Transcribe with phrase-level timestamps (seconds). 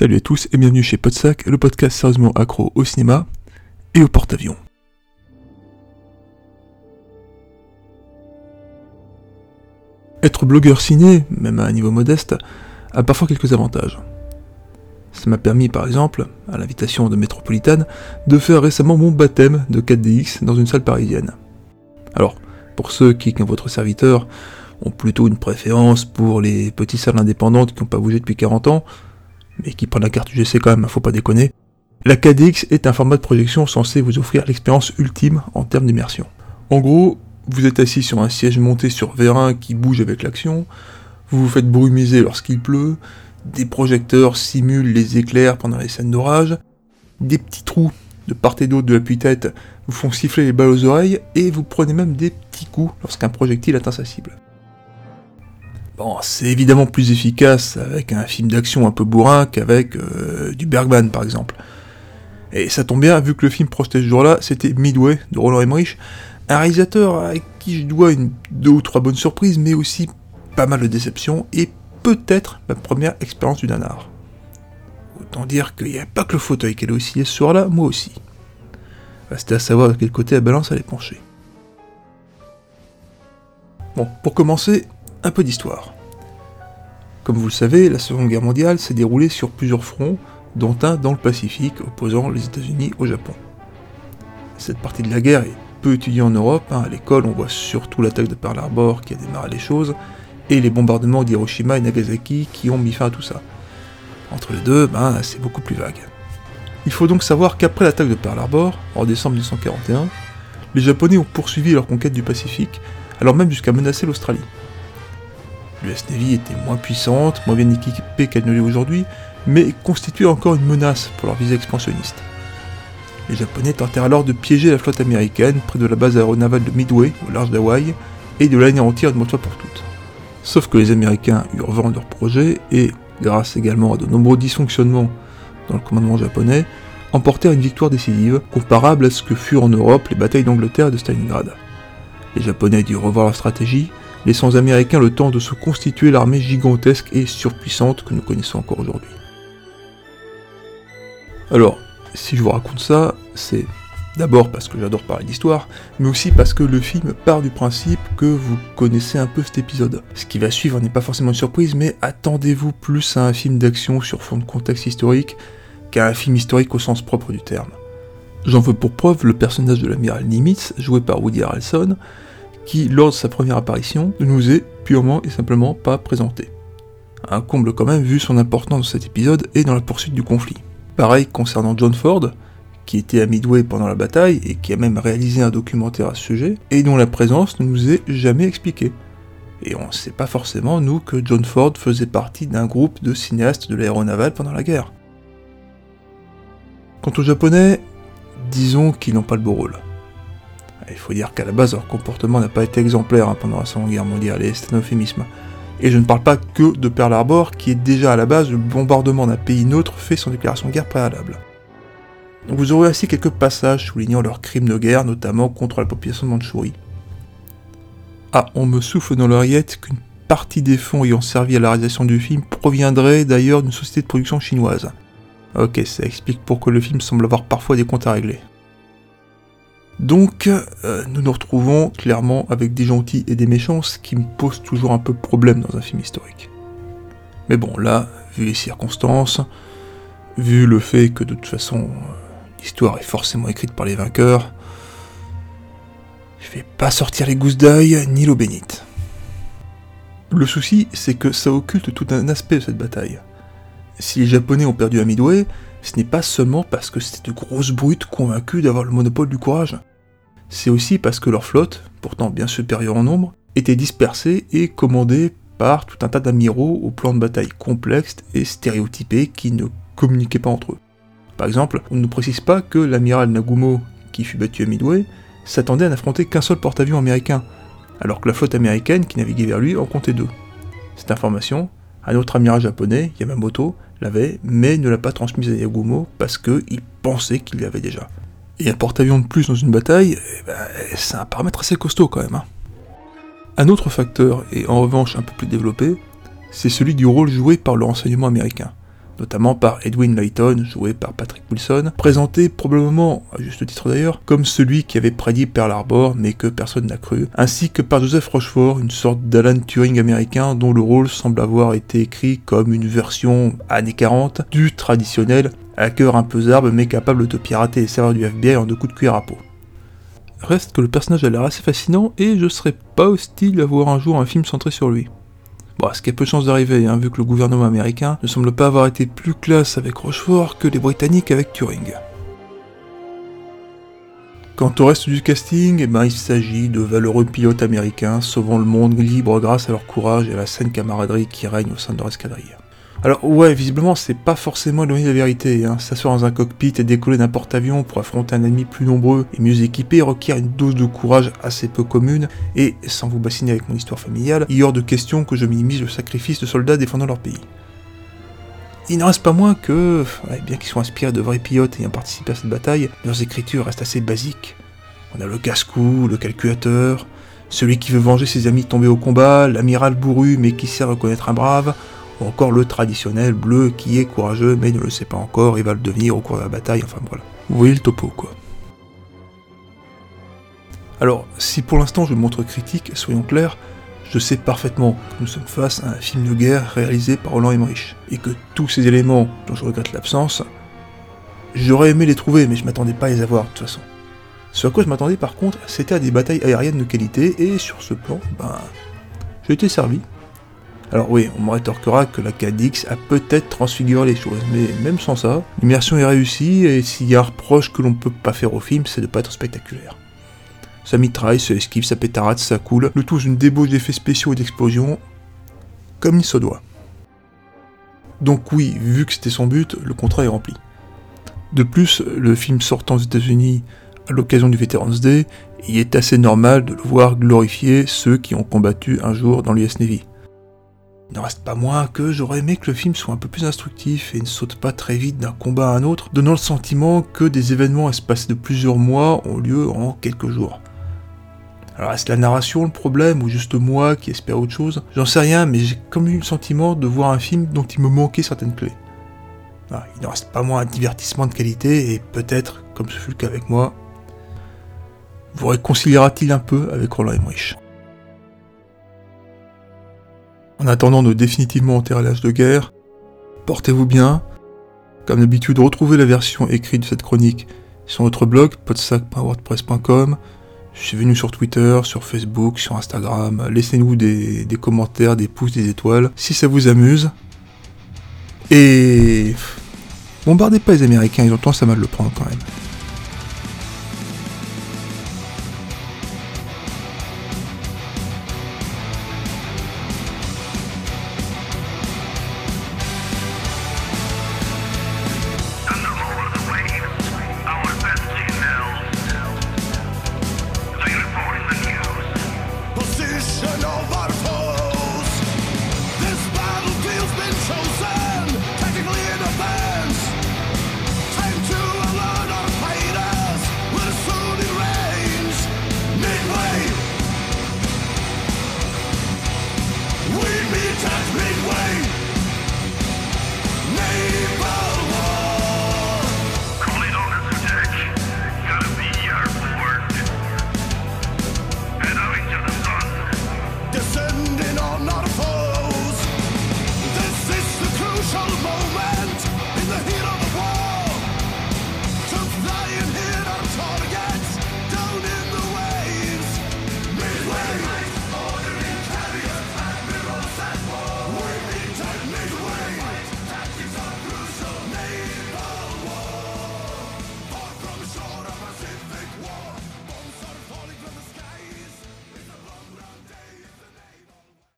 [0.00, 3.26] Salut à tous et bienvenue chez Podsac, le podcast sérieusement accro au cinéma
[3.92, 4.56] et au porte-avions.
[10.22, 12.34] Être blogueur ciné, même à un niveau modeste,
[12.92, 13.98] a parfois quelques avantages.
[15.12, 17.84] Ça m'a permis par exemple, à l'invitation de Métropolitane,
[18.26, 21.32] de faire récemment mon baptême de 4DX dans une salle parisienne.
[22.14, 22.36] Alors,
[22.74, 24.26] pour ceux qui, comme votre serviteur,
[24.80, 28.66] ont plutôt une préférence pour les petites salles indépendantes qui n'ont pas bougé depuis 40
[28.68, 28.84] ans,
[29.64, 31.52] mais qui prennent la carte UGC quand même, faut pas déconner,
[32.04, 36.26] la 4DX est un format de projection censé vous offrir l'expérience ultime en termes d'immersion.
[36.70, 37.18] En gros,
[37.48, 40.66] vous êtes assis sur un siège monté sur vérin qui bouge avec l'action,
[41.30, 42.96] vous vous faites brumiser lorsqu'il pleut,
[43.44, 46.56] des projecteurs simulent les éclairs pendant les scènes d'orage,
[47.20, 47.92] des petits trous
[48.28, 49.52] de part et d'autre de l'appui-tête
[49.86, 53.28] vous font siffler les balles aux oreilles, et vous prenez même des petits coups lorsqu'un
[53.28, 54.38] projectile atteint sa cible.
[56.22, 61.10] C'est évidemment plus efficace avec un film d'action un peu bourrin qu'avec euh, du Bergman
[61.10, 61.56] par exemple.
[62.52, 65.60] Et ça tombe bien, vu que le film projeté ce jour-là, c'était Midway de Roland
[65.60, 65.98] Emmerich,
[66.48, 70.08] un réalisateur à qui je dois une, deux ou trois bonnes surprises, mais aussi
[70.56, 71.70] pas mal de déceptions, et
[72.02, 74.08] peut-être ma première expérience du nanar.
[75.20, 77.86] Autant dire qu'il n'y a pas que le fauteuil qui allait osciller ce soir-là, moi
[77.86, 78.12] aussi.
[79.36, 81.20] C'était à savoir de quel côté la balance allait pencher.
[83.94, 84.86] Bon, pour commencer,
[85.22, 85.94] un peu d'histoire.
[87.24, 90.18] Comme vous le savez, la Seconde Guerre mondiale s'est déroulée sur plusieurs fronts,
[90.56, 93.34] dont un dans le Pacifique opposant les États-Unis au Japon.
[94.58, 96.82] Cette partie de la guerre est peu étudiée en Europe, hein.
[96.84, 99.94] à l'école on voit surtout l'attaque de Pearl Harbor qui a démarré les choses,
[100.50, 103.40] et les bombardements d'Hiroshima et Nagasaki qui ont mis fin à tout ça.
[104.32, 105.98] Entre les deux, ben, c'est beaucoup plus vague.
[106.86, 110.08] Il faut donc savoir qu'après l'attaque de Pearl Harbor, en décembre 1941,
[110.74, 112.80] les Japonais ont poursuivi leur conquête du Pacifique,
[113.20, 114.40] alors même jusqu'à menacer l'Australie.
[115.82, 119.04] L'US Navy était moins puissante, moins bien équipée qu'elle ne l'est aujourd'hui,
[119.46, 122.16] mais constituait encore une menace pour leur visée expansionniste.
[123.28, 126.70] Les Japonais tentèrent alors de piéger la flotte américaine près de la base aéronavale de
[126.72, 127.94] Midway, au large d'Hawaï,
[128.40, 129.84] et de l'anéantir une fois pour toutes.
[130.42, 132.90] Sauf que les Américains eurent vent de leur projet et,
[133.22, 135.10] grâce également à de nombreux dysfonctionnements
[135.68, 136.64] dans le commandement japonais,
[137.12, 140.90] emportèrent une victoire décisive, comparable à ce que furent en Europe les batailles d'Angleterre et
[140.90, 141.52] de Stalingrad.
[142.36, 143.90] Les Japonais durent revoir leur stratégie,
[144.26, 148.58] laissant aux Américains le temps de se constituer l'armée gigantesque et surpuissante que nous connaissons
[148.58, 149.10] encore aujourd'hui.
[151.50, 151.78] Alors,
[152.14, 153.66] si je vous raconte ça, c'est
[154.16, 158.00] d'abord parce que j'adore parler d'histoire, mais aussi parce que le film part du principe
[158.16, 160.02] que vous connaissez un peu cet épisode.
[160.14, 163.58] Ce qui va suivre n'est pas forcément une surprise, mais attendez-vous plus à un film
[163.58, 165.36] d'action sur fond de contexte historique
[165.90, 167.70] qu'à un film historique au sens propre du terme.
[168.46, 171.96] J'en veux pour preuve le personnage de l'amiral Nimitz, joué par Woody Harrelson,
[172.70, 176.50] qui, lors de sa première apparition, ne nous est purement et simplement pas présenté.
[177.28, 180.22] Un comble quand même vu son importance dans cet épisode et dans la poursuite du
[180.22, 180.54] conflit.
[180.94, 182.30] Pareil concernant John Ford,
[182.86, 186.14] qui était à Midway pendant la bataille et qui a même réalisé un documentaire à
[186.14, 188.92] ce sujet, et dont la présence ne nous est jamais expliquée.
[189.64, 193.14] Et on ne sait pas forcément, nous, que John Ford faisait partie d'un groupe de
[193.14, 194.92] cinéastes de l'aéronaval pendant la guerre.
[197.02, 197.80] Quant aux Japonais,
[198.52, 199.80] disons qu'ils n'ont pas le beau rôle.
[200.90, 203.64] Il faut dire qu'à la base, leur comportement n'a pas été exemplaire hein, pendant la
[203.64, 205.24] Seconde Guerre mondiale, et c'est un euphémisme.
[205.80, 208.50] Et je ne parle pas que de Pearl Harbor, qui est déjà à la base
[208.50, 211.38] le bombardement d'un pays neutre fait sans déclaration de guerre préalable.
[212.48, 216.32] vous aurez ainsi quelques passages soulignant leurs crimes de guerre, notamment contre la population de
[216.32, 216.74] Mandchourie.
[218.32, 219.96] Ah, on me souffle dans l'oreillette qu'une
[220.28, 224.06] partie des fonds ayant servi à la réalisation du film proviendrait d'ailleurs d'une société de
[224.06, 224.92] production chinoise.
[225.56, 228.38] Ok, ça explique pourquoi le film semble avoir parfois des comptes à régler.
[230.00, 234.24] Donc, euh, nous nous retrouvons clairement avec des gentils et des méchants, ce qui me
[234.38, 236.48] pose toujours un peu problème dans un film historique.
[237.50, 239.42] Mais bon, là, vu les circonstances,
[240.38, 242.12] vu le fait que de toute façon, euh,
[242.60, 244.54] l'histoire est forcément écrite par les vainqueurs,
[246.40, 248.82] je vais pas sortir les gousses d'œil ni l'eau bénite.
[250.32, 253.20] Le souci, c'est que ça occulte tout un aspect de cette bataille.
[253.98, 255.44] Si les Japonais ont perdu à Midway,
[255.82, 259.36] ce n'est pas seulement parce que c'était de grosses brutes convaincues d'avoir le monopole du
[259.36, 259.78] courage
[260.50, 265.32] c'est aussi parce que leur flotte, pourtant bien supérieure en nombre, était dispersée et commandée
[265.58, 270.38] par tout un tas d'amiraux au plan de bataille complexe et stéréotypés qui ne communiquaient
[270.38, 270.78] pas entre eux.
[271.36, 273.80] Par exemple, on ne précise pas que l'amiral Nagumo,
[274.12, 275.04] qui fut battu à Midway,
[275.44, 277.44] s'attendait à n'affronter qu'un seul porte-avions américain,
[278.00, 280.28] alors que la flotte américaine qui naviguait vers lui en comptait deux.
[280.96, 281.68] Cette information,
[282.04, 286.80] un autre amiral japonais, Yamamoto, l'avait, mais ne l'a pas transmise à Nagumo parce qu'il
[287.02, 288.08] pensait qu'il l'avait déjà.
[288.60, 290.54] Et un porte-avions de plus dans une bataille, eh ben,
[290.94, 292.34] c'est un paramètre assez costaud quand même.
[292.34, 292.44] Hein.
[293.56, 295.96] Un autre facteur, et en revanche un peu plus développé,
[296.50, 298.72] c'est celui du rôle joué par le renseignement américain,
[299.20, 304.44] notamment par Edwin Layton, joué par Patrick Wilson, présenté probablement, à juste titre d'ailleurs, comme
[304.44, 308.28] celui qui avait prédit Pearl Harbor mais que personne n'a cru, ainsi que par Joseph
[308.28, 312.86] Rochefort, une sorte d'Alan Turing américain dont le rôle semble avoir été écrit comme une
[312.86, 318.14] version années 40 du traditionnel hacker un peu zarbe mais capable de pirater les serveurs
[318.14, 319.38] du FBI en deux coups de cuir à peau.
[320.40, 323.88] Reste que le personnage a l'air assez fascinant et je serais pas hostile à voir
[323.88, 325.08] un jour un film centré sur lui.
[325.80, 328.28] Bon, ce qui a peu de chance d'arriver, hein, vu que le gouvernement américain ne
[328.28, 331.94] semble pas avoir été plus classe avec Rochefort que les Britanniques avec Turing.
[334.56, 338.66] Quant au reste du casting, eh ben, il s'agit de valeureux pilotes américains sauvant le
[338.66, 341.94] monde libre grâce à leur courage et à la saine camaraderie qui règne au sein
[341.94, 342.59] de leur escadrille.
[343.02, 345.78] Alors ouais, visiblement c'est pas forcément éloigné de la vérité, hein.
[345.78, 349.40] s'asseoir dans un cockpit et décoller d'un porte-avions pour affronter un ennemi plus nombreux et
[349.40, 353.70] mieux équipé requiert une dose de courage assez peu commune, et sans vous bassiner avec
[353.70, 356.76] mon histoire familiale, il y hors de question que je minimise le sacrifice de soldats
[356.76, 357.40] défendant leur pays.
[358.90, 360.04] Il n'en reste pas moins que,
[360.46, 363.82] bien qu'ils soient inspirés de vrais pilotes ayant participé à cette bataille, leurs écritures restent
[363.82, 364.56] assez basiques.
[365.16, 367.06] On a le casse-cou, le calculateur,
[367.48, 371.30] celui qui veut venger ses amis tombés au combat, l'amiral bourru mais qui sait reconnaître
[371.30, 371.74] un brave,
[372.20, 375.62] ou encore le traditionnel bleu qui est courageux mais ne le sait pas encore et
[375.62, 377.24] va le devenir au cours de la bataille, enfin voilà.
[377.48, 378.30] Vous voyez le topo quoi.
[381.00, 383.56] Alors, si pour l'instant je me montre critique, soyons clairs,
[384.10, 387.52] je sais parfaitement que nous sommes face à un film de guerre réalisé par Roland
[387.52, 390.42] Emmerich, et que tous ces éléments dont je regrette l'absence,
[391.54, 393.80] j'aurais aimé les trouver, mais je m'attendais pas à les avoir de toute façon.
[394.52, 397.56] Ce à quoi je m'attendais par contre, c'était à des batailles aériennes de qualité, et
[397.56, 398.58] sur ce plan, ben,
[399.46, 400.00] j'ai été servi,
[400.92, 404.98] alors oui, on me rétorquera que la KDX a peut-être transfiguré les choses, mais même
[404.98, 408.54] sans ça, l'immersion est réussie et s'il y a reproche que l'on peut pas faire
[408.54, 409.96] au film, c'est de pas être spectaculaire.
[410.84, 414.36] Ça mitraille, ça esquive, ça pétarade, ça coule, le tout d'une débauche d'effets spéciaux et
[414.36, 414.98] d'explosions,
[416.00, 416.60] comme il se doit.
[418.20, 420.54] Donc oui, vu que c'était son but, le contrat est rempli.
[421.52, 423.62] De plus, le film sortant aux États-Unis
[424.08, 425.26] à l'occasion du Veterans Day,
[425.68, 429.52] il est assez normal de le voir glorifier ceux qui ont combattu un jour dans
[429.52, 430.02] l'US Navy.
[431.10, 433.44] Il n'en reste pas moins que j'aurais aimé que le film soit un peu plus
[433.44, 437.02] instructif et ne saute pas très vite d'un combat à un autre, donnant le sentiment
[437.02, 440.60] que des événements espacés de plusieurs mois ont lieu en quelques jours.
[441.76, 444.84] Alors est-ce la narration le problème ou juste moi qui espère autre chose?
[444.94, 447.80] J'en sais rien, mais j'ai comme eu le sentiment de voir un film dont il
[447.80, 448.72] me manquait certaines clés.
[449.70, 453.16] Il n'en reste pas moins un divertissement de qualité et peut-être, comme ce fut le
[453.16, 453.72] cas avec moi,
[455.34, 457.56] vous réconciliera-t-il un peu avec Roland Emmerich?
[460.60, 462.74] En attendant de définitivement enterrer l'âge de guerre,
[463.46, 464.22] portez-vous bien.
[465.06, 467.46] Comme d'habitude, retrouvez la version écrite de cette chronique
[467.86, 470.18] sur notre blog podsac.wordpress.com.
[470.74, 473.48] Suivez-nous sur Twitter, sur Facebook, sur Instagram.
[473.50, 477.10] Laissez-nous des, des, commentaires, des pouces, des étoiles si ça vous amuse.
[478.50, 479.34] Et
[480.26, 482.38] bombardez pas les Américains, ils ont tendance à mal le prendre quand même.